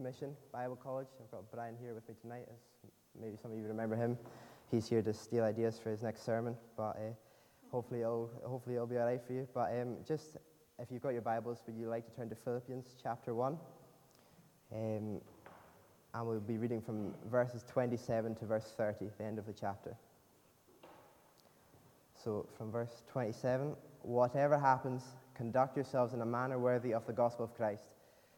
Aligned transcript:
Mission 0.00 0.36
Bible 0.52 0.76
College. 0.76 1.08
I've 1.20 1.30
got 1.30 1.50
Brian 1.50 1.74
here 1.80 1.92
with 1.92 2.08
me 2.08 2.14
tonight, 2.20 2.46
as 2.50 2.90
maybe 3.20 3.36
some 3.40 3.50
of 3.50 3.58
you 3.58 3.66
remember 3.66 3.96
him. 3.96 4.16
He's 4.70 4.88
here 4.88 5.02
to 5.02 5.12
steal 5.12 5.44
ideas 5.44 5.78
for 5.78 5.90
his 5.90 6.02
next 6.02 6.24
sermon, 6.24 6.56
but 6.76 6.96
uh, 6.96 7.14
hopefully, 7.72 8.02
it'll, 8.02 8.30
hopefully 8.44 8.76
it'll 8.76 8.86
be 8.86 8.96
all 8.96 9.06
right 9.06 9.20
for 9.26 9.32
you. 9.32 9.48
But 9.52 9.72
um, 9.80 9.96
just 10.06 10.36
if 10.78 10.90
you've 10.90 11.02
got 11.02 11.10
your 11.10 11.22
Bibles, 11.22 11.62
would 11.66 11.76
you 11.76 11.88
like 11.88 12.08
to 12.08 12.14
turn 12.14 12.28
to 12.28 12.36
Philippians 12.36 12.96
chapter 13.02 13.34
1? 13.34 13.58
Um, 14.72 15.20
and 16.14 16.26
we'll 16.26 16.40
be 16.40 16.58
reading 16.58 16.80
from 16.80 17.14
verses 17.30 17.64
27 17.68 18.36
to 18.36 18.44
verse 18.44 18.72
30, 18.76 19.06
the 19.18 19.24
end 19.24 19.38
of 19.38 19.46
the 19.46 19.52
chapter. 19.52 19.96
So, 22.22 22.46
from 22.56 22.70
verse 22.70 23.02
27, 23.10 23.74
whatever 24.02 24.58
happens, 24.58 25.02
conduct 25.34 25.76
yourselves 25.76 26.14
in 26.14 26.20
a 26.20 26.26
manner 26.26 26.58
worthy 26.58 26.92
of 26.94 27.06
the 27.06 27.12
gospel 27.12 27.44
of 27.44 27.54
Christ 27.54 27.84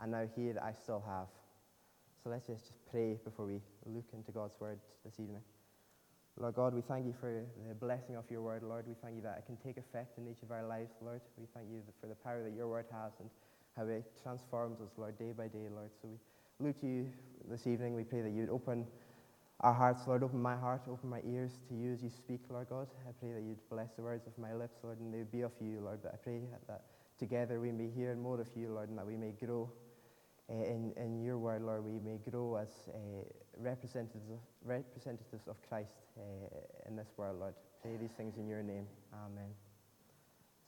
and 0.00 0.12
now 0.12 0.26
here 0.34 0.58
I 0.62 0.72
still 0.72 1.02
have. 1.06 1.28
So 2.22 2.30
let's 2.30 2.46
just, 2.46 2.66
just 2.66 2.86
pray 2.90 3.18
before 3.24 3.46
we 3.46 3.60
look 3.86 4.06
into 4.12 4.32
God's 4.32 4.54
word 4.60 4.78
this 5.04 5.14
evening. 5.20 5.42
Lord 6.38 6.54
God, 6.54 6.74
we 6.74 6.82
thank 6.82 7.06
you 7.06 7.14
for 7.18 7.44
the 7.66 7.74
blessing 7.74 8.14
of 8.14 8.24
your 8.30 8.42
word, 8.42 8.62
Lord. 8.62 8.84
We 8.86 8.94
thank 9.02 9.16
you 9.16 9.22
that 9.22 9.38
it 9.38 9.46
can 9.46 9.56
take 9.56 9.78
effect 9.78 10.18
in 10.18 10.28
each 10.28 10.42
of 10.42 10.50
our 10.50 10.66
lives, 10.66 10.92
Lord. 11.00 11.22
We 11.38 11.46
thank 11.54 11.66
you 11.70 11.80
for 11.98 12.08
the 12.08 12.14
power 12.14 12.42
that 12.42 12.52
your 12.52 12.68
word 12.68 12.84
has 12.92 13.12
and 13.20 13.30
how 13.74 13.86
it 13.86 14.04
transforms 14.22 14.80
us, 14.80 14.90
Lord, 14.98 15.18
day 15.18 15.32
by 15.32 15.48
day, 15.48 15.68
Lord. 15.74 15.90
So 16.02 16.08
we 16.08 16.66
look 16.66 16.78
to 16.80 16.86
you 16.86 17.08
this 17.48 17.66
evening. 17.66 17.94
We 17.94 18.04
pray 18.04 18.20
that 18.20 18.32
you'd 18.32 18.50
open 18.50 18.86
our 19.60 19.72
hearts, 19.72 20.06
Lord. 20.06 20.22
Open 20.22 20.42
my 20.42 20.56
heart, 20.56 20.82
open 20.90 21.08
my 21.08 21.22
ears 21.26 21.52
to 21.68 21.74
you 21.74 21.94
as 21.94 22.02
you 22.02 22.10
speak, 22.10 22.40
Lord 22.50 22.68
God. 22.68 22.88
I 23.08 23.12
pray 23.18 23.32
that 23.32 23.42
you'd 23.42 23.66
bless 23.70 23.92
the 23.96 24.02
words 24.02 24.26
of 24.26 24.36
my 24.36 24.52
lips, 24.52 24.76
Lord, 24.82 25.00
and 25.00 25.14
they 25.14 25.18
would 25.18 25.32
be 25.32 25.40
of 25.40 25.52
you, 25.58 25.80
Lord. 25.80 26.00
But 26.02 26.12
I 26.12 26.16
pray 26.16 26.40
that 26.68 26.82
together 27.18 27.60
we 27.60 27.72
may 27.72 27.88
hear 27.88 28.14
more 28.14 28.40
of 28.40 28.48
you, 28.54 28.68
Lord, 28.68 28.90
and 28.90 28.98
that 28.98 29.06
we 29.06 29.16
may 29.16 29.30
grow 29.30 29.70
in, 30.48 30.92
in 30.96 31.22
your 31.22 31.38
word, 31.38 31.62
Lord, 31.62 31.84
we 31.84 31.98
may 31.98 32.18
grow 32.30 32.56
as 32.56 32.68
representatives, 33.58 34.24
representatives 34.64 35.48
of 35.48 35.56
Christ 35.68 35.94
uh, 36.18 36.88
in 36.88 36.96
this 36.96 37.08
world, 37.16 37.40
Lord. 37.40 37.54
Pray 37.82 37.96
these 38.00 38.12
things 38.12 38.36
in 38.36 38.46
your 38.46 38.62
name. 38.62 38.86
Amen. 39.12 39.50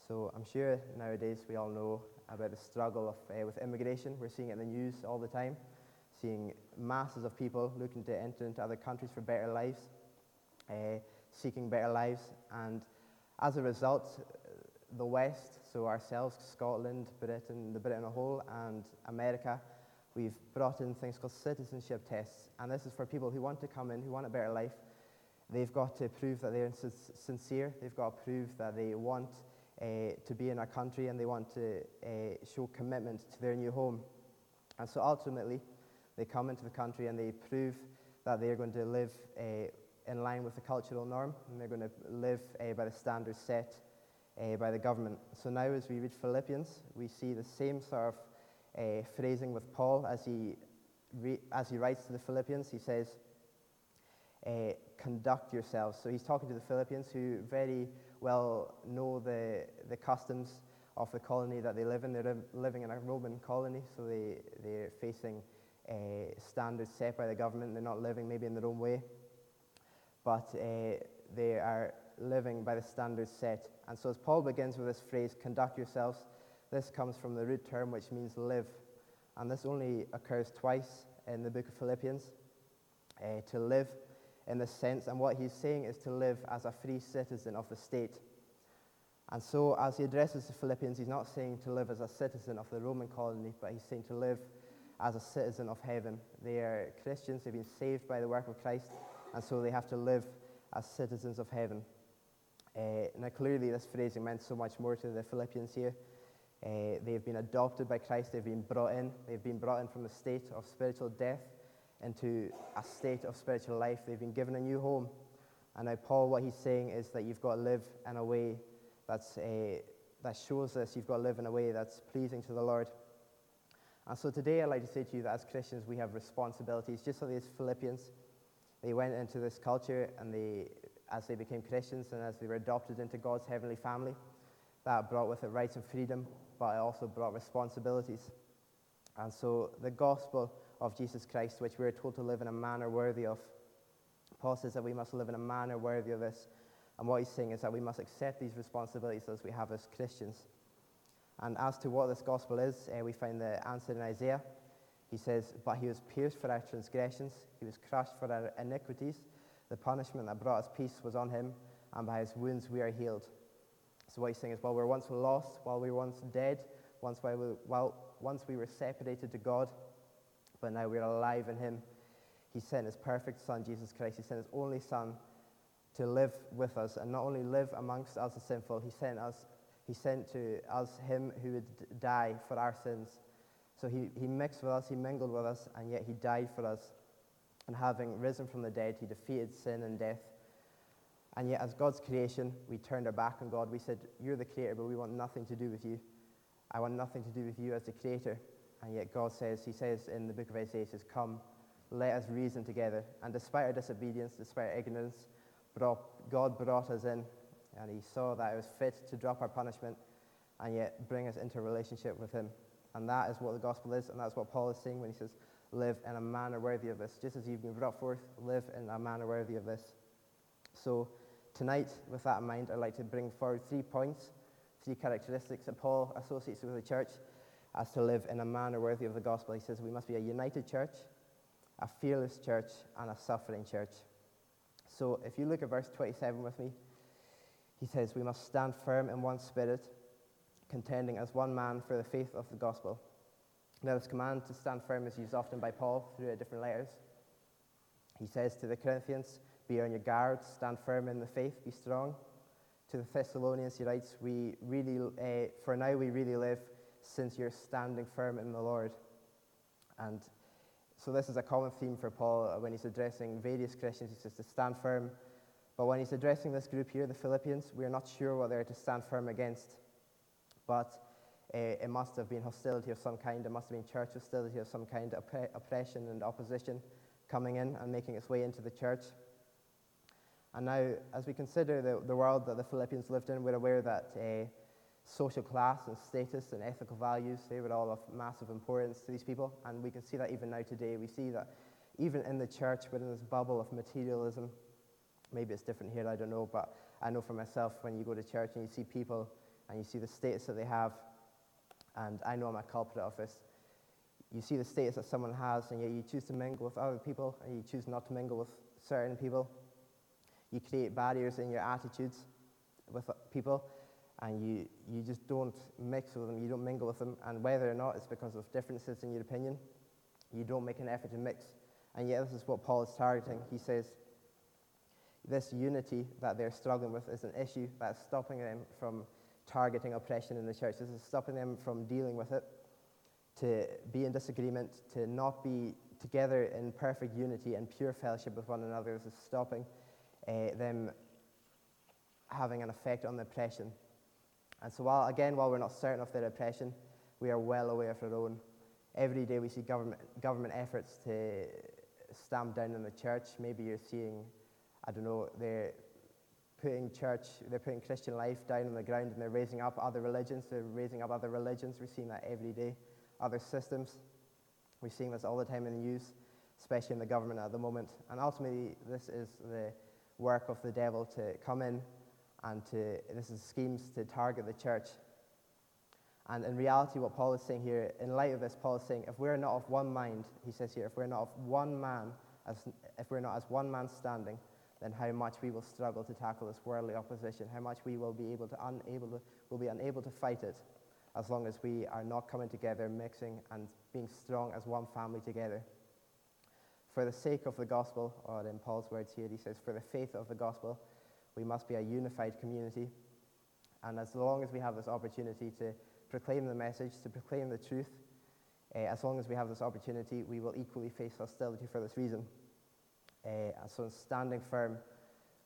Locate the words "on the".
343.05-343.23, 352.75-352.91, 358.67-358.83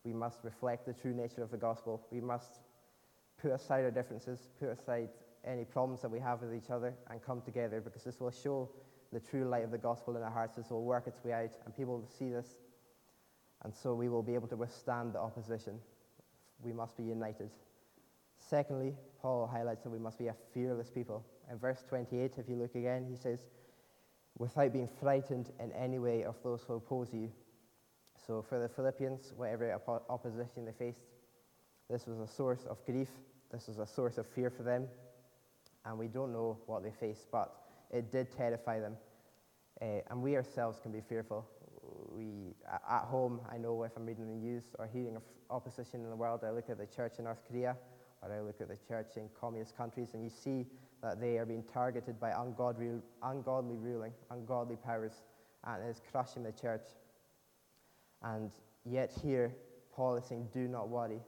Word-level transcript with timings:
we 0.04 0.12
must 0.12 0.38
reflect 0.42 0.87
the 0.87 0.92
true 0.92 1.14
nature 1.14 1.42
of 1.42 1.50
the 1.50 1.56
gospel. 1.56 2.06
We 2.11 2.20
must 2.20 2.61
put 3.40 3.52
aside 3.52 3.85
our 3.85 3.90
differences, 3.90 4.49
put 4.61 4.68
aside 4.68 5.08
any 5.44 5.64
problems 5.64 6.02
that 6.02 6.11
we 6.11 6.20
have 6.20 6.42
with 6.42 6.54
each 6.54 6.70
other, 6.70 6.94
and 7.11 7.23
come 7.23 7.40
together 7.40 7.80
because 7.80 8.04
this 8.04 8.20
will 8.20 8.30
show 8.30 8.68
the 9.12 9.20
true 9.20 9.49
light 9.49 9.64
of 9.64 9.70
the 9.70 9.78
gospel 9.78 10.16
in 10.16 10.23
our 10.23 10.30
hearts. 10.30 10.56
This 10.56 10.70
will 10.70 10.85
work 10.85 11.06
its 11.06 11.23
way 11.25 11.32
out, 11.32 11.50
and 11.64 11.76
people 11.76 11.99
will 11.99 12.08
see 12.18 12.30
this, 12.30 12.46
and 13.64 13.75
so 13.75 13.94
we 13.94 14.08
will 14.08 14.23
be 14.23 14.35
able 14.35 14.49
to 14.49 14.56
withstand 14.56 15.14
the 15.14 15.20
opposition. 15.20 15.78
We 16.62 16.73
must 16.73 16.96
be 16.96 17.02
united. 17.02 17.50
Secondly, 18.38 18.94
Paul 19.20 19.46
highlights 19.46 19.85
that 19.85 19.90
we 19.90 19.99
must 19.99 20.18
be 20.18 20.28
a 20.28 20.35
fearless 20.52 20.90
people. 20.90 21.25
In 21.50 21.58
verse 21.58 21.85
28, 21.88 22.35
if 22.38 22.49
you 22.49 22.56
look 22.56 22.75
again, 22.75 23.06
he 23.08 23.16
says, 23.16 23.40
without 24.38 24.73
being 24.73 24.88
frightened 25.00 25.50
in 25.61 25.70
any 25.73 25.99
way 25.99 26.25
of 26.25 26.37
those 26.42 26.62
who 26.66 26.75
oppose 26.75 27.12
you. 27.12 27.30
So 28.26 28.42
for 28.42 28.58
the 28.60 28.68
Philippians, 28.68 29.32
whatever 29.36 29.78
opposition 30.08 30.64
they 30.64 30.72
faced, 30.72 31.02
this 31.90 32.06
was 32.06 32.18
a 32.20 32.26
source 32.26 32.64
of 32.68 32.84
grief. 32.86 33.08
This 33.50 33.68
was 33.68 33.78
a 33.78 33.86
source 33.86 34.18
of 34.18 34.26
fear 34.26 34.50
for 34.50 34.62
them. 34.62 34.86
And 35.84 35.98
we 35.98 36.06
don't 36.06 36.32
know 36.32 36.58
what 36.66 36.82
they 36.82 36.92
faced, 36.92 37.30
but 37.30 37.52
it 37.90 38.12
did 38.12 38.30
terrify 38.36 38.78
them. 38.78 38.96
Uh, 39.80 40.00
and 40.10 40.22
we 40.22 40.36
ourselves 40.36 40.78
can 40.80 40.92
be 40.92 41.00
fearful. 41.00 41.46
We, 42.12 42.54
at 42.68 43.04
home, 43.04 43.40
I 43.50 43.58
know 43.58 43.82
if 43.82 43.92
I'm 43.96 44.06
reading 44.06 44.28
the 44.28 44.34
news 44.34 44.64
or 44.78 44.88
hearing 44.92 45.16
of 45.16 45.22
opposition 45.50 46.02
in 46.02 46.08
the 46.08 46.16
world, 46.16 46.40
I 46.46 46.50
look 46.50 46.70
at 46.70 46.78
the 46.78 46.86
church 46.86 47.14
in 47.18 47.24
North 47.24 47.42
Korea 47.48 47.76
or 48.22 48.32
I 48.32 48.40
look 48.40 48.60
at 48.60 48.68
the 48.68 48.78
church 48.88 49.16
in 49.16 49.28
communist 49.38 49.76
countries, 49.76 50.10
and 50.14 50.22
you 50.22 50.30
see 50.30 50.64
that 51.02 51.20
they 51.20 51.38
are 51.38 51.44
being 51.44 51.64
targeted 51.64 52.20
by 52.20 52.30
ungodly, 52.30 52.90
ungodly 53.22 53.76
ruling, 53.76 54.12
ungodly 54.30 54.76
powers, 54.76 55.22
and 55.64 55.82
it 55.82 55.88
is 55.88 56.00
crushing 56.10 56.44
the 56.44 56.52
church. 56.52 56.84
And 58.24 58.50
yet, 58.84 59.12
here, 59.22 59.54
Paul 59.94 60.16
is 60.16 60.24
saying, 60.24 60.48
Do 60.52 60.68
not 60.68 60.88
worry. 60.88 61.20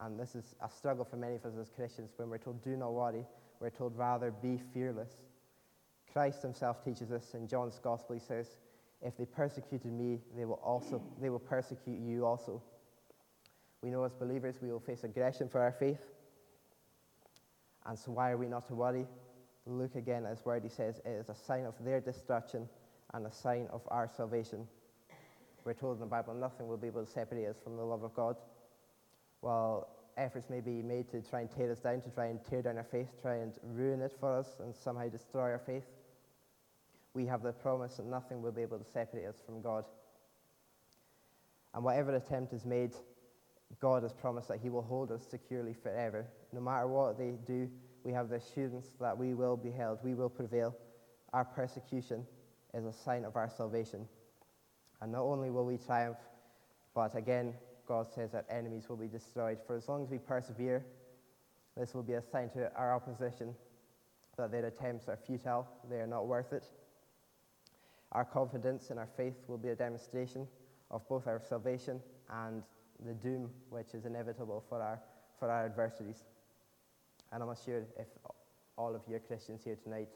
And 0.00 0.18
this 0.20 0.34
is 0.34 0.54
a 0.62 0.68
struggle 0.68 1.04
for 1.04 1.16
many 1.16 1.36
of 1.36 1.44
us 1.44 1.54
as 1.60 1.70
Christians. 1.70 2.10
When 2.16 2.28
we're 2.28 2.38
told, 2.38 2.62
Do 2.62 2.76
not 2.76 2.92
worry, 2.92 3.24
we're 3.60 3.70
told, 3.70 3.96
rather, 3.96 4.30
be 4.30 4.60
fearless. 4.72 5.16
Christ 6.12 6.42
himself 6.42 6.84
teaches 6.84 7.10
us 7.10 7.34
in 7.34 7.46
John's 7.48 7.78
Gospel. 7.78 8.14
He 8.14 8.20
says, 8.20 8.58
If 9.02 9.16
they 9.16 9.24
persecuted 9.24 9.92
me, 9.92 10.20
they 10.36 10.44
will, 10.44 10.60
also, 10.64 11.02
they 11.20 11.30
will 11.30 11.38
persecute 11.38 11.98
you 11.98 12.24
also. 12.24 12.62
We 13.82 13.90
know 13.90 14.04
as 14.04 14.14
believers 14.14 14.56
we 14.60 14.70
will 14.70 14.80
face 14.80 15.04
aggression 15.04 15.48
for 15.48 15.60
our 15.60 15.72
faith. 15.72 16.04
And 17.86 17.98
so, 17.98 18.12
why 18.12 18.30
are 18.30 18.36
we 18.36 18.48
not 18.48 18.66
to 18.68 18.74
worry? 18.74 19.06
look 19.66 19.96
again 19.96 20.24
at 20.24 20.30
his 20.30 20.44
word, 20.44 20.62
he 20.62 20.68
says 20.68 21.00
it 21.04 21.10
is 21.10 21.28
a 21.28 21.34
sign 21.34 21.64
of 21.64 21.74
their 21.84 22.00
destruction 22.00 22.68
and 23.14 23.26
a 23.26 23.32
sign 23.32 23.66
of 23.72 23.82
our 23.88 24.08
salvation. 24.08 24.66
We're 25.66 25.74
told 25.74 25.96
in 25.96 26.00
the 26.00 26.06
Bible 26.06 26.32
nothing 26.32 26.68
will 26.68 26.76
be 26.76 26.86
able 26.86 27.04
to 27.04 27.10
separate 27.10 27.48
us 27.48 27.56
from 27.62 27.76
the 27.76 27.82
love 27.82 28.04
of 28.04 28.14
God. 28.14 28.36
While 29.40 29.88
efforts 30.16 30.48
may 30.48 30.60
be 30.60 30.80
made 30.80 31.10
to 31.10 31.20
try 31.20 31.40
and 31.40 31.50
tear 31.50 31.72
us 31.72 31.80
down, 31.80 32.00
to 32.02 32.10
try 32.10 32.26
and 32.26 32.38
tear 32.48 32.62
down 32.62 32.76
our 32.76 32.84
faith, 32.84 33.08
try 33.20 33.38
and 33.38 33.52
ruin 33.64 34.00
it 34.00 34.12
for 34.20 34.38
us, 34.38 34.46
and 34.60 34.72
somehow 34.72 35.08
destroy 35.08 35.50
our 35.50 35.58
faith, 35.66 35.82
we 37.14 37.26
have 37.26 37.42
the 37.42 37.52
promise 37.52 37.96
that 37.96 38.06
nothing 38.06 38.42
will 38.42 38.52
be 38.52 38.62
able 38.62 38.78
to 38.78 38.84
separate 38.84 39.26
us 39.26 39.42
from 39.44 39.60
God. 39.60 39.84
And 41.74 41.82
whatever 41.82 42.14
attempt 42.14 42.52
is 42.52 42.64
made, 42.64 42.94
God 43.80 44.04
has 44.04 44.12
promised 44.12 44.46
that 44.48 44.60
He 44.62 44.70
will 44.70 44.82
hold 44.82 45.10
us 45.10 45.26
securely 45.28 45.74
forever. 45.74 46.26
No 46.52 46.60
matter 46.60 46.86
what 46.86 47.18
they 47.18 47.32
do, 47.44 47.68
we 48.04 48.12
have 48.12 48.28
the 48.28 48.36
assurance 48.36 48.86
that 49.00 49.18
we 49.18 49.34
will 49.34 49.56
be 49.56 49.72
held, 49.72 49.98
we 50.04 50.14
will 50.14 50.30
prevail. 50.30 50.76
Our 51.32 51.44
persecution 51.44 52.24
is 52.72 52.84
a 52.84 52.92
sign 52.92 53.24
of 53.24 53.34
our 53.34 53.50
salvation. 53.50 54.06
And 55.00 55.12
not 55.12 55.22
only 55.22 55.50
will 55.50 55.66
we 55.66 55.76
triumph, 55.76 56.18
but 56.94 57.14
again, 57.16 57.54
God 57.86 58.06
says 58.12 58.32
that 58.32 58.46
enemies 58.50 58.88
will 58.88 58.96
be 58.96 59.06
destroyed. 59.06 59.58
For 59.66 59.76
as 59.76 59.88
long 59.88 60.02
as 60.02 60.10
we 60.10 60.18
persevere, 60.18 60.84
this 61.76 61.94
will 61.94 62.02
be 62.02 62.14
a 62.14 62.22
sign 62.22 62.50
to 62.50 62.72
our 62.74 62.94
opposition 62.94 63.54
that 64.36 64.50
their 64.50 64.66
attempts 64.66 65.08
are 65.08 65.16
futile, 65.16 65.66
they 65.88 65.96
are 65.96 66.06
not 66.06 66.26
worth 66.26 66.52
it. 66.52 66.64
Our 68.12 68.24
confidence 68.24 68.90
and 68.90 68.98
our 68.98 69.08
faith 69.16 69.34
will 69.46 69.58
be 69.58 69.68
a 69.68 69.74
demonstration 69.74 70.46
of 70.90 71.06
both 71.08 71.26
our 71.26 71.40
salvation 71.40 72.00
and 72.30 72.62
the 73.04 73.14
doom 73.14 73.50
which 73.70 73.94
is 73.94 74.04
inevitable 74.04 74.64
for 74.68 74.80
our, 74.80 75.00
for 75.38 75.50
our 75.50 75.66
adversaries. 75.66 76.24
And 77.32 77.42
I'm 77.42 77.48
not 77.48 77.58
sure 77.64 77.84
if 77.98 78.06
all 78.78 78.94
of 78.94 79.02
you 79.08 79.16
are 79.16 79.20
Christians 79.20 79.62
here 79.64 79.76
tonight. 79.82 80.08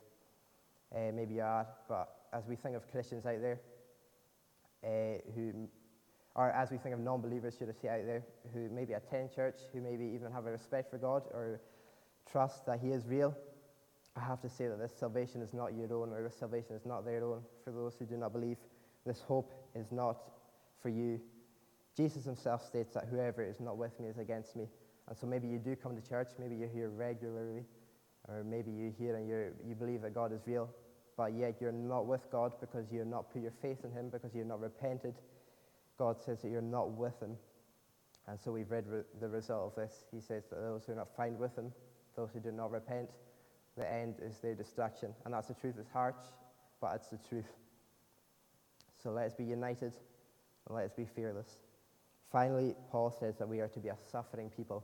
Uh, 0.95 1.13
maybe 1.15 1.35
you 1.35 1.43
are, 1.43 1.67
but 1.89 2.09
as 2.33 2.47
we 2.47 2.57
think 2.57 2.77
of 2.77 2.91
Christians 2.91 3.27
out 3.27 3.41
there, 3.41 3.61
uh, 4.85 5.19
who, 5.35 5.69
or 6.35 6.51
as 6.51 6.71
we 6.71 6.79
think 6.79 6.95
of 6.95 7.01
non 7.01 7.21
believers, 7.21 7.57
should 7.59 7.69
I 7.69 7.73
say, 7.73 7.89
out 7.89 8.07
there, 8.07 8.23
who 8.55 8.69
maybe 8.71 8.95
attend 8.95 9.35
church, 9.35 9.57
who 9.73 9.81
maybe 9.81 10.05
even 10.05 10.33
have 10.33 10.47
a 10.47 10.51
respect 10.51 10.91
for 10.91 10.99
God 10.99 11.23
or 11.33 11.61
trust 12.31 12.67
that 12.67 12.81
He 12.81 12.89
is 12.89 13.07
real, 13.07 13.37
I 14.17 14.21
have 14.21 14.41
to 14.43 14.49
say 14.49 14.67
that 14.69 14.79
this 14.79 14.93
salvation 14.99 15.43
is 15.43 15.53
not 15.53 15.75
your 15.75 15.93
own, 15.93 16.13
or 16.13 16.23
this 16.23 16.37
salvation 16.37 16.75
is 16.75 16.85
not 16.85 17.05
their 17.05 17.25
own. 17.25 17.43
For 17.65 17.71
those 17.71 17.95
who 17.99 18.05
do 18.05 18.17
not 18.17 18.33
believe, 18.33 18.57
this 19.07 19.21
hope 19.21 19.53
is 19.75 19.93
not 19.93 20.19
for 20.83 20.89
you. 20.89 21.21
Jesus 21.97 22.25
himself 22.25 22.65
states 22.65 22.95
that 22.95 23.07
whoever 23.11 23.43
is 23.43 23.61
not 23.61 23.77
with 23.77 23.99
me 24.01 24.09
is 24.09 24.19
against 24.19 24.57
me. 24.57 24.67
And 25.09 25.17
so 25.17 25.27
maybe 25.27 25.49
you 25.49 25.59
do 25.59 25.77
come 25.77 26.01
to 26.01 26.09
church, 26.09 26.29
maybe 26.39 26.57
you're 26.57 26.69
here 26.69 26.89
regularly, 26.89 27.65
or 28.29 28.45
maybe 28.45 28.71
you're 28.71 28.93
here 28.93 29.17
and 29.17 29.29
you're, 29.29 29.53
you 29.67 29.75
believe 29.75 30.03
that 30.03 30.15
God 30.15 30.33
is 30.33 30.41
real, 30.47 30.71
but 31.21 31.35
yet 31.35 31.57
you're 31.61 31.71
not 31.71 32.07
with 32.07 32.31
God 32.33 32.55
because 32.63 32.91
you're 32.91 33.05
not 33.05 33.31
put 33.31 33.43
your 33.43 33.53
faith 33.61 33.85
in 33.85 33.93
Him, 33.93 34.09
because 34.09 34.35
you're 34.35 34.43
not 34.43 34.59
repented. 34.59 35.17
God 35.99 36.17
says 36.19 36.41
that 36.41 36.49
you're 36.49 36.63
not 36.63 36.93
with 36.93 37.21
Him. 37.21 37.37
And 38.27 38.41
so 38.41 38.53
we've 38.53 38.71
read 38.71 38.87
re- 38.87 39.03
the 39.21 39.29
result 39.29 39.67
of 39.67 39.75
this. 39.75 40.07
He 40.11 40.23
says 40.23 40.45
that 40.49 40.63
those 40.63 40.87
who 40.87 40.93
are 40.93 40.97
not 40.97 41.15
found 41.15 41.39
with 41.39 41.55
Him, 41.59 41.73
those 42.17 42.31
who 42.33 42.41
do 42.41 42.51
not 42.51 42.71
repent, 42.71 43.11
the 43.77 43.87
end 43.87 44.15
is 44.23 44.39
their 44.39 44.55
destruction. 44.55 45.13
And 45.27 45.35
that's 45.35 45.49
the 45.49 45.53
truth. 45.53 45.75
It's 45.79 45.91
harsh, 45.91 46.17
but 46.81 46.95
it's 46.95 47.09
the 47.09 47.19
truth. 47.29 47.53
So 49.03 49.11
let 49.11 49.27
us 49.27 49.35
be 49.35 49.45
united 49.45 49.93
and 50.67 50.75
let 50.75 50.87
us 50.87 50.93
be 50.97 51.05
fearless. 51.05 51.59
Finally, 52.33 52.77
Paul 52.91 53.15
says 53.21 53.37
that 53.37 53.47
we 53.47 53.61
are 53.61 53.69
to 53.69 53.79
be 53.79 53.91
a 53.91 53.97
suffering 54.11 54.49
people. 54.57 54.83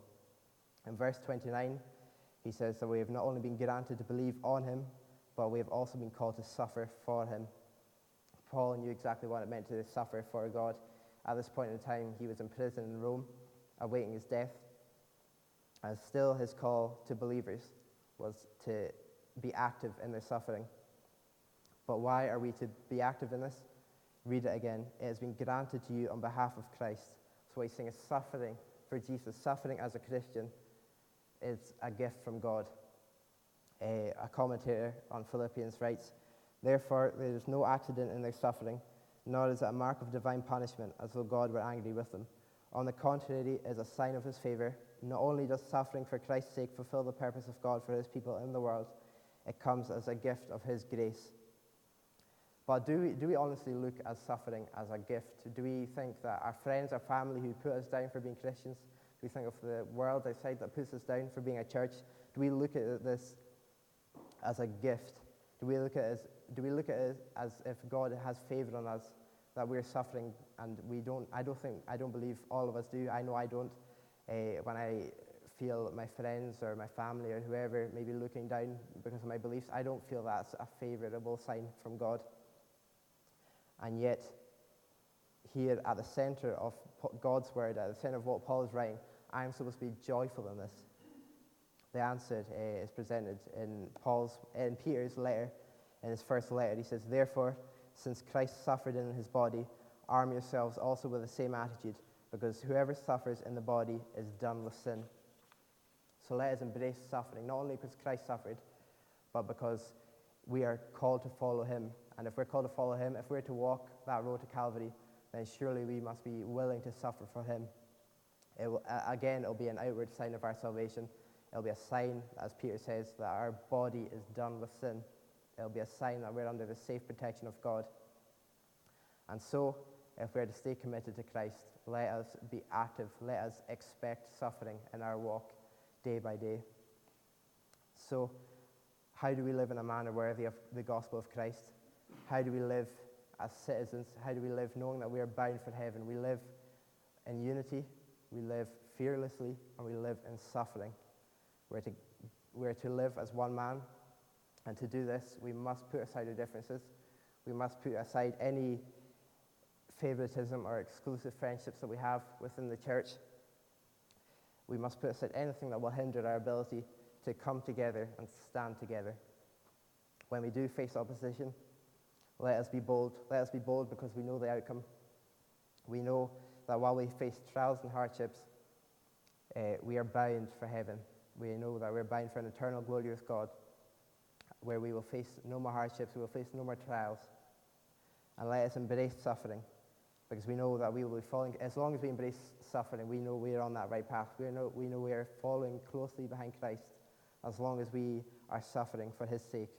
In 0.87 0.99
verse 0.99 1.19
29, 1.25 1.79
he 2.45 2.53
says 2.53 2.77
that 2.81 2.89
we 2.89 2.99
have 2.99 3.09
not 3.09 3.25
only 3.25 3.41
been 3.41 3.57
granted 3.57 3.97
to 3.97 4.05
believe 4.05 4.35
on 4.45 4.65
him, 4.65 4.85
but 5.37 5.51
we 5.51 5.59
have 5.59 5.69
also 5.69 5.99
been 5.99 6.11
called 6.11 6.37
to 6.37 6.45
suffer 6.45 6.91
for 7.05 7.27
him. 7.27 7.47
Paul 8.51 8.77
knew 8.77 8.91
exactly 8.91 9.29
what 9.29 9.43
it 9.43 9.49
meant 9.49 9.69
to 9.69 9.85
suffer 9.85 10.25
for 10.31 10.49
God. 10.49 10.77
At 11.27 11.37
this 11.37 11.49
point 11.49 11.73
in 11.73 11.79
time, 11.79 12.15
he 12.19 12.27
was 12.27 12.41
in 12.41 12.49
prison 12.49 12.85
in 12.85 13.01
Rome, 13.01 13.25
awaiting 13.81 14.13
his 14.13 14.25
death. 14.25 14.51
And 15.83 15.99
still, 15.99 16.35
his 16.35 16.55
call 16.55 17.01
to 17.09 17.15
believers 17.15 17.63
was 18.19 18.47
to 18.65 18.89
be 19.43 19.53
active 19.55 19.93
in 20.05 20.13
their 20.13 20.21
suffering. 20.21 20.65
But 21.87 21.99
why 21.99 22.29
are 22.29 22.39
we 22.39 22.53
to 22.53 22.69
be 22.89 23.01
active 23.01 23.33
in 23.33 23.41
this? 23.41 23.57
Read 24.25 24.47
it 24.47 24.55
again. 24.55 24.85
It 25.01 25.07
has 25.07 25.19
been 25.19 25.35
granted 25.35 25.87
to 25.87 25.93
you 25.93 26.09
on 26.11 26.21
behalf 26.21 26.53
of 26.57 26.65
Christ. 26.77 27.13
So 27.55 27.61
he's 27.61 27.73
saying 27.73 27.89
is 27.89 27.97
suffering 28.09 28.57
for 28.89 28.99
Jesus, 28.99 29.37
suffering 29.37 29.79
as 29.81 29.95
a 29.95 29.99
Christian, 29.99 30.49
is 31.43 31.75
a 31.83 31.91
gift 31.91 32.25
from 32.25 32.41
God. 32.41 32.67
A, 33.83 34.13
a 34.23 34.29
commentator 34.29 34.95
on 35.11 35.25
Philippians 35.31 35.77
writes, 35.81 36.13
Therefore, 36.63 37.15
there 37.19 37.35
is 37.35 37.47
no 37.47 37.67
accident 37.67 38.11
in 38.13 38.23
their 38.23 38.33
suffering, 38.33 38.81
nor 39.27 39.51
is 39.51 39.63
it 39.63 39.67
a 39.67 39.73
mark 39.73 40.01
of 40.01 40.13
divine 40.13 40.43
punishment, 40.43 40.93
as 41.03 41.13
though 41.13 41.25
God 41.25 41.53
were 41.53 41.61
angry 41.61 41.93
with 41.93 42.11
them. 42.13 42.27
On 42.73 42.87
the 42.87 42.93
contrary, 42.93 43.61
it 43.65 43.71
is 43.71 43.79
a 43.79 43.85
sign 43.85 44.15
of 44.15 44.25
his 44.25 44.39
favor. 44.39 44.77
Not 45.03 45.21
only 45.21 45.47
does 45.47 45.63
suffering 45.63 46.05
for 46.05 46.19
Christ's 46.19 46.55
sake 46.55 46.71
fulfill 46.75 47.03
the 47.03 47.13
purpose 47.13 47.47
of 47.49 47.61
God 47.63 47.83
for 47.85 47.97
his 47.97 48.09
people 48.09 48.39
in 48.43 48.53
the 48.53 48.61
world, 48.61 48.87
it 49.47 49.61
comes 49.61 49.91
as 49.91 50.09
a 50.09 50.15
gift 50.15 50.51
of 50.51 50.63
his 50.63 50.85
grace. 50.85 51.33
But 52.67 52.85
do 52.85 52.99
we, 52.99 53.09
do 53.11 53.29
we 53.29 53.37
honestly 53.37 53.75
look 53.75 53.95
at 54.05 54.19
suffering 54.19 54.67
as 54.77 54.91
a 54.91 54.99
gift? 54.99 55.55
Do 55.55 55.63
we 55.63 55.87
think 55.95 56.21
that 56.23 56.41
our 56.43 56.57
friends, 56.65 56.93
our 56.93 56.99
family 56.99 57.41
who 57.41 57.53
put 57.63 57.73
us 57.73 57.87
down 57.87 58.11
for 58.11 58.21
being 58.21 58.37
Christians, 58.37 58.79
do 58.79 59.19
we 59.23 59.29
think 59.29 59.47
of 59.47 59.55
the 59.63 59.85
world 59.93 60.27
outside 60.27 60.59
that 60.61 60.75
puts 60.75 60.93
us 60.93 61.03
down 61.03 61.29
for 61.33 61.41
being 61.41 61.59
a 61.59 61.65
church? 61.65 61.93
Do 62.35 62.41
we 62.41 62.51
look 62.51 62.75
at 62.75 63.05
this 63.05 63.37
as 64.47 64.61
a 64.61 64.67
gift? 64.67 65.13
Do 65.61 65.67
we 65.67 65.79
look 65.79 65.97
at 65.97 66.05
it 66.05 66.13
as, 66.13 66.27
do 66.55 66.63
we 66.63 66.71
look 66.71 66.89
at 66.89 66.97
it 66.97 67.17
as 67.37 67.53
if 67.65 67.77
God 67.89 68.17
has 68.25 68.37
favor 68.49 68.77
on 68.77 68.87
us, 68.87 69.11
that 69.55 69.67
we're 69.67 69.83
suffering 69.83 70.33
and 70.59 70.79
we 70.87 71.01
don't, 71.01 71.27
I 71.33 71.43
don't 71.43 71.61
think, 71.61 71.77
I 71.89 71.97
don't 71.97 72.13
believe 72.13 72.37
all 72.51 72.69
of 72.69 72.77
us 72.77 72.85
do. 72.93 73.09
I 73.09 73.23
know 73.23 73.35
I 73.35 73.47
don't. 73.47 73.71
Uh, 74.29 74.61
when 74.65 74.77
I 74.77 75.11
feel 75.59 75.93
my 75.97 76.07
friends 76.07 76.59
or 76.63 76.77
my 76.77 76.87
family 76.89 77.31
or 77.31 77.41
whoever 77.41 77.89
may 77.95 78.03
be 78.03 78.13
looking 78.13 78.49
down 78.49 78.77
because 79.03 79.23
of 79.23 79.29
my 79.29 79.39
beliefs, 79.39 79.69
I 79.73 79.83
don't 79.83 80.07
feel 80.09 80.23
that's 80.23 80.55
a 80.55 80.67
favorable 80.79 81.39
sign 81.39 81.67
from 81.83 81.97
God. 81.97 82.21
And 83.83 84.01
yet, 84.01 84.23
here 85.55 85.81
at 85.87 85.97
the 85.97 86.05
center 86.05 86.55
of 86.55 86.75
God's 87.21 87.51
word, 87.55 87.79
at 87.79 87.95
the 87.95 88.01
center 88.01 88.17
of 88.17 88.27
what 88.27 88.45
Paul 88.45 88.65
is 88.65 88.73
writing, 88.73 88.99
I'm 89.33 89.53
supposed 89.53 89.79
to 89.81 89.87
be 89.87 89.93
joyful 90.07 90.49
in 90.49 90.59
this. 90.59 90.86
The 91.97 92.03
answer 92.03 92.45
uh, 92.53 92.85
is 92.85 92.91
presented 92.91 93.39
in 93.57 93.87
Paul's, 94.03 94.37
in 94.55 94.77
Peter's 94.77 95.17
letter, 95.17 95.51
in 96.03 96.11
his 96.11 96.21
first 96.21 96.53
letter. 96.53 96.75
He 96.77 96.83
says, 96.83 97.01
"Therefore, 97.09 97.57
since 97.95 98.23
Christ 98.31 98.63
suffered 98.67 98.97
in 98.97 99.15
his 99.15 99.27
body, 99.27 99.65
arm 100.07 100.31
yourselves 100.31 100.77
also 100.77 101.09
with 101.09 101.23
the 101.23 101.29
same 101.29 101.55
attitude, 101.55 101.95
because 102.31 102.61
whoever 102.61 102.93
suffers 102.93 103.41
in 103.47 103.55
the 103.55 103.63
body 103.63 103.99
is 104.15 104.27
done 104.35 104.63
with 104.63 104.75
sin." 104.75 105.05
So 106.29 106.35
let 106.35 106.53
us 106.53 106.61
embrace 106.61 106.99
suffering, 107.11 107.47
not 107.47 107.61
only 107.61 107.77
because 107.77 107.97
Christ 108.03 108.27
suffered, 108.27 108.59
but 109.33 109.49
because 109.49 109.95
we 110.47 110.65
are 110.65 110.79
called 110.93 111.23
to 111.23 111.31
follow 111.41 111.65
him 111.65 111.91
and 112.19 112.27
if 112.27 112.37
we're 112.37 112.45
called 112.45 112.67
to 112.67 112.75
follow 112.75 112.95
him, 112.95 113.17
if 113.17 113.29
we're 113.31 113.41
to 113.43 113.55
walk 113.55 113.89
that 114.07 114.23
road 114.23 114.41
to 114.41 114.47
Calvary, 114.47 114.93
then 115.33 115.47
surely 115.59 115.85
we 115.85 116.01
must 116.01 116.25
be 116.25 116.43
willing 116.43 116.83
to 116.83 116.93
suffer 116.93 117.25
for 117.33 117.43
him. 117.43 117.65
It 118.59 118.69
will, 118.69 118.83
again, 119.07 119.43
it'll 119.43 119.55
be 119.55 119.69
an 119.69 119.79
outward 119.79 120.13
sign 120.15 120.35
of 120.35 120.45
our 120.45 120.55
salvation. 120.55 121.09
It'll 121.57 121.65
be 121.65 121.71
a 121.71 121.75
sign, 121.75 122.21
as 122.45 122.53
Peter 122.61 122.77
says, 122.77 123.15
that 123.19 123.25
our 123.25 123.55
body 123.71 124.11
is 124.15 124.27
done 124.37 124.61
with 124.61 124.69
sin. 124.79 125.01
It'll 125.57 125.71
be 125.71 125.81
a 125.81 125.87
sign 125.87 126.21
that 126.21 126.35
we're 126.35 126.47
under 126.47 126.67
the 126.67 126.77
safe 126.77 127.07
protection 127.07 127.49
of 127.49 127.59
God. 127.63 127.87
And 129.31 129.41
so, 129.41 129.75
if 130.19 130.35
we're 130.35 130.45
to 130.45 130.53
stay 130.53 130.75
committed 130.75 131.17
to 131.17 131.23
Christ, 131.23 131.57
let 131.87 132.11
us 132.11 132.27
be 132.51 132.63
active. 132.71 133.09
Let 133.23 133.39
us 133.39 133.63
expect 133.71 134.39
suffering 134.39 134.77
in 134.93 135.01
our 135.01 135.17
walk 135.17 135.55
day 136.05 136.19
by 136.19 136.37
day. 136.37 136.61
So, 137.95 138.31
how 139.15 139.33
do 139.33 139.43
we 139.43 139.55
live 139.55 139.71
in 139.71 139.79
a 139.79 139.83
manner 139.83 140.13
worthy 140.13 140.45
of 140.45 140.53
the 140.75 140.83
gospel 140.83 141.19
of 141.19 141.33
Christ? 141.33 141.71
How 142.29 142.43
do 142.43 142.53
we 142.53 142.61
live 142.61 142.89
as 143.41 143.53
citizens? 143.65 144.09
How 144.23 144.35
do 144.35 144.43
we 144.43 144.51
live 144.51 144.69
knowing 144.77 145.01
that 145.01 145.11
we 145.11 145.21
are 145.21 145.27
bound 145.27 145.61
for 145.65 145.71
heaven? 145.71 146.07
We 146.07 146.17
live 146.17 146.41
in 147.27 147.43
unity, 147.43 147.83
we 148.31 148.43
live 148.43 148.67
fearlessly, 148.99 149.57
and 149.79 149.87
we 149.87 149.95
live 149.95 150.19
in 150.31 150.39
suffering. 150.39 150.93
We're 151.71 151.81
to, 151.81 151.91
we're 152.55 152.75
to 152.75 152.89
live 152.89 153.13
as 153.21 153.33
one 153.33 153.55
man, 153.55 153.81
and 154.67 154.77
to 154.79 154.87
do 154.87 155.07
this, 155.07 155.37
we 155.41 155.53
must 155.53 155.89
put 155.91 156.01
aside 156.03 156.29
our 156.29 156.35
differences. 156.35 156.83
We 157.47 157.53
must 157.53 157.83
put 157.83 157.95
aside 157.95 158.35
any 158.41 158.81
favoritism 160.01 160.67
or 160.67 160.81
exclusive 160.81 161.33
friendships 161.39 161.81
that 161.81 161.87
we 161.87 161.97
have 161.97 162.23
within 162.41 162.69
the 162.69 162.77
church. 162.77 163.11
We 164.69 164.77
must 164.77 165.01
put 165.01 165.11
aside 165.11 165.31
anything 165.35 165.71
that 165.71 165.81
will 165.81 165.91
hinder 165.91 166.27
our 166.27 166.37
ability 166.37 166.85
to 167.25 167.35
come 167.35 167.63
together 167.63 168.09
and 168.19 168.27
stand 168.51 168.79
together. 168.79 169.15
When 170.29 170.43
we 170.43 170.51
do 170.51 170.69
face 170.69 170.97
opposition, 170.97 171.55
let 172.39 172.57
us 172.57 172.69
be 172.69 172.81
bold. 172.81 173.13
Let 173.31 173.41
us 173.41 173.51
be 173.51 173.59
bold 173.59 173.91
because 173.91 174.11
we 174.15 174.23
know 174.23 174.39
the 174.39 174.49
outcome. 174.49 174.83
We 175.87 176.03
know 176.03 176.31
that 176.67 176.79
while 176.81 176.97
we 176.97 177.09
face 177.19 177.41
trials 177.53 177.79
and 177.85 177.93
hardships, 177.93 178.41
uh, 179.55 179.61
we 179.83 179.97
are 179.97 180.05
bound 180.05 180.49
for 180.59 180.67
heaven. 180.67 180.99
We 181.39 181.49
know 181.57 181.79
that 181.79 181.93
we're 181.93 182.05
bound 182.05 182.33
for 182.33 182.41
an 182.41 182.47
eternal 182.47 182.83
glory 182.83 183.11
with 183.11 183.27
God. 183.27 183.49
where 184.61 184.81
we 184.81 184.93
will 184.93 185.03
face 185.03 185.29
no 185.45 185.61
more 185.61 185.71
hardships, 185.71 186.15
we 186.15 186.21
will 186.21 186.29
face 186.29 186.49
no 186.53 186.65
more 186.65 186.77
trials. 186.77 187.19
And 188.39 188.49
let 188.49 188.67
us 188.67 188.77
embrace 188.77 189.15
suffering 189.23 189.61
because 190.29 190.47
we 190.47 190.57
know 190.57 190.77
that 190.79 190.93
we 190.93 191.05
will 191.05 191.17
be 191.17 191.27
following, 191.31 191.55
as 191.61 191.77
long 191.77 191.95
as 191.95 192.03
we 192.03 192.09
embrace 192.09 192.39
suffering, 192.73 193.09
we 193.09 193.19
know 193.19 193.37
we 193.37 193.55
are 193.55 193.61
on 193.61 193.75
that 193.75 193.89
right 193.91 194.09
path. 194.09 194.29
We 194.39 194.51
know 194.51 194.73
we, 194.75 194.89
know 194.89 194.99
we 194.99 195.13
are 195.13 195.29
following 195.41 195.79
closely 195.91 196.27
behind 196.27 196.53
Christ 196.59 196.83
as 197.47 197.61
long 197.61 197.81
as 197.81 197.93
we 197.93 198.25
are 198.51 198.61
suffering 198.61 199.13
for 199.17 199.27
his 199.27 199.43
sake. 199.43 199.71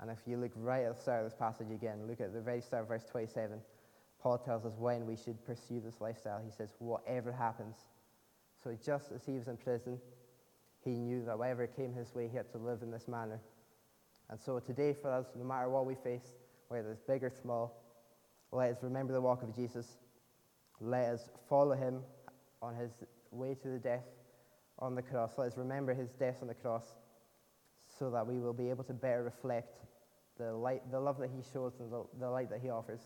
And 0.00 0.10
if 0.10 0.18
you 0.26 0.38
look 0.38 0.52
right 0.56 0.84
at 0.84 0.96
the 0.96 1.02
start 1.02 1.24
of 1.24 1.30
this 1.30 1.38
passage 1.38 1.70
again, 1.70 2.06
look 2.08 2.22
at 2.22 2.32
the 2.32 2.40
very 2.40 2.62
start 2.62 2.84
of 2.84 2.88
verse 2.88 3.04
27, 3.10 3.60
Paul 4.22 4.38
tells 4.38 4.64
us 4.64 4.72
when 4.78 5.06
we 5.06 5.14
should 5.14 5.44
pursue 5.44 5.80
this 5.80 6.00
lifestyle. 6.00 6.40
He 6.42 6.50
says, 6.50 6.70
whatever 6.78 7.32
happens. 7.32 7.76
So 8.62 8.76
just 8.84 9.12
as 9.12 9.24
he 9.24 9.38
was 9.38 9.48
in 9.48 9.56
prison, 9.56 9.98
he 10.84 10.90
knew 10.90 11.24
that 11.24 11.38
whatever 11.38 11.66
came 11.66 11.92
his 11.94 12.14
way, 12.14 12.28
he 12.28 12.36
had 12.36 12.50
to 12.52 12.58
live 12.58 12.82
in 12.82 12.90
this 12.90 13.08
manner. 13.08 13.40
And 14.28 14.38
so 14.40 14.58
today, 14.58 14.94
for 15.00 15.10
us, 15.10 15.26
no 15.36 15.44
matter 15.44 15.68
what 15.68 15.86
we 15.86 15.94
face, 15.94 16.34
whether 16.68 16.90
it's 16.92 17.00
big 17.00 17.24
or 17.24 17.30
small, 17.42 17.82
let 18.52 18.70
us 18.70 18.78
remember 18.82 19.12
the 19.12 19.20
walk 19.20 19.42
of 19.42 19.54
Jesus. 19.54 19.86
Let 20.80 21.06
us 21.06 21.30
follow 21.48 21.74
him 21.74 22.00
on 22.62 22.74
his 22.74 22.90
way 23.30 23.54
to 23.62 23.68
the 23.68 23.78
death 23.78 24.04
on 24.78 24.94
the 24.94 25.02
cross. 25.02 25.32
Let 25.36 25.48
us 25.48 25.56
remember 25.56 25.94
his 25.94 26.10
death 26.10 26.36
on 26.42 26.48
the 26.48 26.54
cross 26.54 26.84
so 27.98 28.10
that 28.10 28.26
we 28.26 28.38
will 28.38 28.52
be 28.52 28.70
able 28.70 28.84
to 28.84 28.92
better 28.92 29.22
reflect 29.22 29.78
the, 30.38 30.52
light, 30.52 30.82
the 30.90 30.98
love 30.98 31.18
that 31.18 31.30
he 31.34 31.42
shows 31.52 31.74
and 31.80 31.92
the, 31.92 32.04
the 32.18 32.28
light 32.28 32.50
that 32.50 32.60
he 32.60 32.70
offers. 32.70 33.00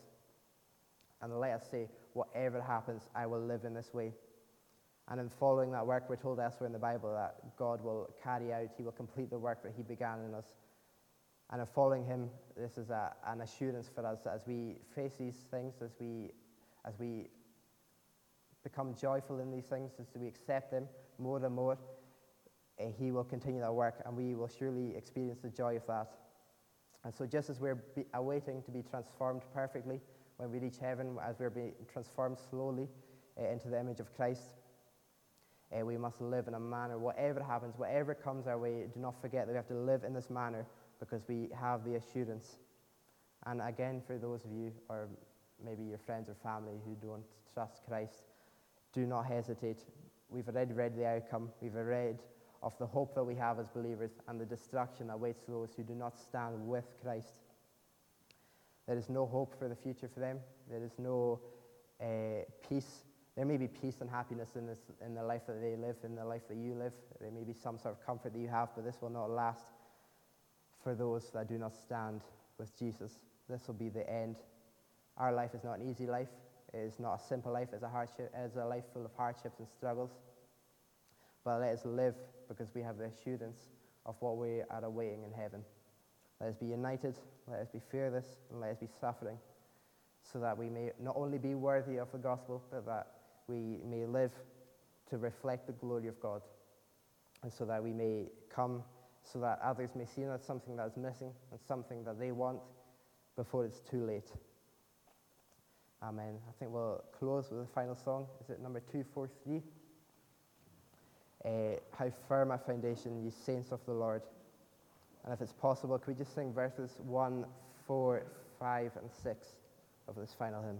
And 1.21 1.39
let 1.41 1.53
us 1.53 1.65
say, 1.71 1.89
whatever 2.13 2.61
happens, 2.61 3.03
I 3.15 3.27
will 3.27 3.41
live 3.41 3.65
in 3.65 3.75
this 3.75 3.93
way. 3.93 4.13
And 5.09 5.21
in 5.21 5.29
following 5.29 5.71
that 5.73 5.87
work, 5.87 6.09
we're 6.09 6.17
told 6.17 6.41
elsewhere 6.41 6.67
in 6.67 6.73
the 6.73 6.79
Bible 6.79 7.13
that 7.13 7.57
God 7.57 7.83
will 7.83 8.09
carry 8.23 8.53
out, 8.53 8.71
He 8.77 8.83
will 8.83 8.93
complete 8.93 9.31
the 9.31 9.39
work 9.39 9.63
that 9.63 9.73
He 9.77 9.83
began 9.83 10.21
in 10.21 10.35
us. 10.35 10.47
And 11.51 11.61
in 11.61 11.67
following 11.67 12.05
Him, 12.05 12.31
this 12.57 12.79
is 12.79 12.91
a, 12.91 13.13
an 13.27 13.43
assurance 13.43 13.91
for 13.95 14.07
us 14.07 14.21
as 14.27 14.47
we 14.47 14.77
face 14.95 15.13
these 15.19 15.37
things, 15.51 15.75
as 15.83 15.91
we, 16.01 16.31
as 16.87 16.99
we 16.99 17.29
become 18.63 18.95
joyful 18.95 19.41
in 19.41 19.51
these 19.51 19.67
things, 19.67 19.93
as 20.01 20.07
we 20.17 20.27
accept 20.27 20.71
them 20.71 20.89
more 21.19 21.45
and 21.45 21.55
more, 21.55 21.77
uh, 22.81 22.85
He 22.99 23.11
will 23.13 23.25
continue 23.25 23.61
that 23.61 23.75
work, 23.75 24.01
and 24.07 24.17
we 24.17 24.35
will 24.35 24.49
surely 24.49 24.97
experience 24.97 25.41
the 25.41 25.51
joy 25.51 25.77
of 25.77 25.87
that. 25.87 26.13
And 27.05 27.15
so, 27.15 27.27
just 27.27 27.51
as 27.51 27.61
we're 27.61 27.75
be, 27.75 28.07
awaiting 28.15 28.63
to 28.63 28.71
be 28.71 28.83
transformed 28.83 29.43
perfectly 29.53 30.01
when 30.39 30.51
we 30.51 30.59
reach 30.59 30.79
heaven, 30.81 31.19
as 31.23 31.39
we're 31.39 31.51
being 31.51 31.75
transformed 31.93 32.39
slowly 32.51 32.89
uh, 33.39 33.47
into 33.49 33.69
the 33.69 33.79
image 33.79 34.01
of 34.01 34.15
Christ, 34.17 34.55
uh, 35.75 35.85
we 35.85 35.97
must 35.97 36.21
live 36.21 36.49
in 36.49 36.55
a 36.55 36.61
manner, 36.61 36.99
whatever 36.99 37.43
happens, 37.43 37.75
whatever 37.77 38.15
comes 38.15 38.47
our 38.47 38.59
way, 38.59 38.87
do 38.93 39.01
not 39.01 39.21
forget 39.21 39.47
that 39.47 39.53
we 39.53 39.57
have 39.57 39.69
to 39.69 39.75
live 39.75 40.05
in 40.05 40.13
this 40.13 40.31
manner 40.31 40.67
because 41.01 41.23
we 41.29 41.49
have 41.59 41.85
the 41.85 41.97
assurance. 41.97 42.59
And 43.47 43.61
again, 43.61 44.03
for 44.07 44.17
those 44.19 44.45
of 44.45 44.53
you, 44.53 44.73
or 44.89 45.09
maybe 45.65 45.83
your 45.83 45.99
friends 45.99 46.29
or 46.29 46.35
family 46.43 46.75
who 46.85 46.97
don't 47.07 47.25
trust 47.53 47.83
Christ, 47.87 48.25
do 48.93 49.07
not 49.07 49.27
hesitate. 49.27 49.85
We've 50.29 50.49
already 50.49 50.73
read 50.73 50.97
the 50.97 51.07
outcome. 51.07 51.51
We've 51.61 51.75
read 51.75 52.21
of 52.63 52.77
the 52.79 52.87
hope 52.87 53.15
that 53.15 53.25
we 53.25 53.35
have 53.35 53.59
as 53.59 53.69
believers 53.69 54.13
and 54.29 54.41
the 54.41 54.47
destruction 54.47 55.09
that 55.09 55.15
awaits 55.15 55.43
those 55.47 55.75
who 55.77 55.83
do 55.83 55.95
not 55.95 56.19
stand 56.19 56.67
with 56.67 56.87
Christ. 57.03 57.41
There 58.87 58.97
is 58.97 59.09
no 59.09 59.27
hope 59.27 59.59
for 59.59 59.69
the 59.69 59.77
future 59.77 60.09
for 60.13 60.21
them. 60.21 60.39
There 60.71 60.83
is 60.83 60.93
no 60.99 61.41
uh, 62.01 62.45
peace 62.67 63.05
there 63.37 63.45
may 63.45 63.57
be 63.57 63.67
peace 63.67 63.97
and 64.01 64.09
happiness 64.09 64.51
in, 64.55 64.67
this, 64.67 64.79
in 65.05 65.15
the 65.15 65.23
life 65.23 65.43
that 65.49 65.61
they 65.61 65.75
live, 65.75 65.97
in 66.05 66.15
the 66.15 66.25
life 66.25 66.43
that 66.49 66.57
you 66.57 66.75
live. 66.75 66.93
There 67.21 67.33
may 67.33 67.43
be 67.43 67.53
some 67.53 67.79
sort 67.79 67.95
of 67.95 68.07
comfort 68.07 68.33
that 68.33 68.39
you 68.39 68.49
have, 68.49 68.69
but 68.77 68.85
this 68.85 68.97
will 69.01 69.11
not 69.11 69.29
last 69.29 69.67
for 70.83 70.95
those 70.95 71.31
that 71.35 71.49
do 71.49 71.59
not 71.59 71.73
stand 71.75 72.21
with 72.59 72.79
Jesus. 72.79 73.19
This 73.49 73.67
will 73.67 73.75
be 73.75 73.89
the 73.89 74.09
end. 74.09 74.37
Our 75.17 75.33
life 75.33 75.51
is 75.55 75.65
not 75.65 75.81
an 75.81 75.91
easy 75.91 76.07
life. 76.07 76.29
It 76.73 76.79
is 76.79 77.01
not 77.01 77.21
a 77.21 77.29
simple 77.29 77.53
life. 77.53 77.69
It's 77.73 77.83
a, 77.83 77.89
hardship, 77.89 78.33
it's 78.37 78.57
a 78.57 78.65
life 78.65 78.85
full 78.93 79.05
of 79.05 79.11
hardships 79.17 79.59
and 79.59 79.69
struggles. 79.69 80.11
But 81.45 81.61
let 81.61 81.75
us 81.75 81.85
live 81.85 82.15
because 82.49 82.69
we 82.75 82.83
have 82.83 82.99
the 82.99 83.05
assurance 83.05 83.59
of 84.07 84.15
what 84.21 84.37
we 84.37 84.63
are 84.71 84.85
awaiting 84.85 85.25
in 85.25 85.33
heaven. 85.33 85.63
Let 86.41 86.51
us 86.51 86.57
be 86.57 86.67
united, 86.67 87.17
let 87.49 87.61
us 87.61 87.69
be 87.69 87.81
fearless, 87.91 88.27
and 88.51 88.61
let 88.61 88.71
us 88.71 88.79
be 88.79 88.89
suffering 89.01 89.39
so 90.33 90.39
that 90.41 90.57
we 90.57 90.69
may 90.71 90.91
not 91.03 91.15
only 91.17 91.39
be 91.39 91.55
worthy 91.55 91.99
of 91.99 92.11
the 92.13 92.19
gospel, 92.19 92.63
but 92.71 92.87
that 92.87 93.07
we 93.49 93.79
may 93.85 94.07
live 94.07 94.33
to 95.11 95.19
reflect 95.19 95.67
the 95.67 95.73
glory 95.73 96.09
of 96.09 96.19
God, 96.21 96.43
and 97.43 97.53
so 97.53 97.65
that 97.65 97.83
we 97.83 97.93
may 97.93 98.27
come 98.55 98.83
so 99.25 99.39
that 99.41 99.59
others 99.63 99.91
may 99.97 100.05
see 100.05 100.25
that 100.25 100.45
something 100.45 100.77
that 100.77 100.87
is 100.87 100.97
missing 100.97 101.33
and 101.51 101.61
something 101.67 102.05
that 102.05 102.19
they 102.19 102.31
want 102.31 102.59
before 103.37 103.65
it's 103.65 103.81
too 103.81 104.05
late. 104.05 104.31
Amen. 106.03 106.35
I 106.49 106.53
think 106.59 106.71
we'll 106.71 107.03
close 107.19 107.51
with 107.51 107.61
the 107.61 107.73
final 107.75 107.97
song. 107.97 108.27
Is 108.43 108.51
it 108.51 108.61
number 108.61 108.81
243? 108.81 109.63
Uh, 111.45 111.79
How 111.97 112.13
firm 112.29 112.51
a 112.51 112.59
foundation, 112.59 113.25
ye 113.25 113.31
saints 113.31 113.73
of 113.73 113.81
the 113.87 113.93
Lord. 113.93 114.23
And 115.25 115.33
if 115.33 115.41
it's 115.41 115.53
possible, 115.53 115.99
could 115.99 116.09
we 116.09 116.15
just 116.15 116.35
sing 116.35 116.53
verses 116.53 116.97
1, 116.99 117.47
4, 117.87 118.23
5, 118.61 118.93
and 119.01 119.11
6 119.23 119.49
of 120.09 120.17
this 120.17 120.35
final 120.39 120.63
hymn? 120.63 120.79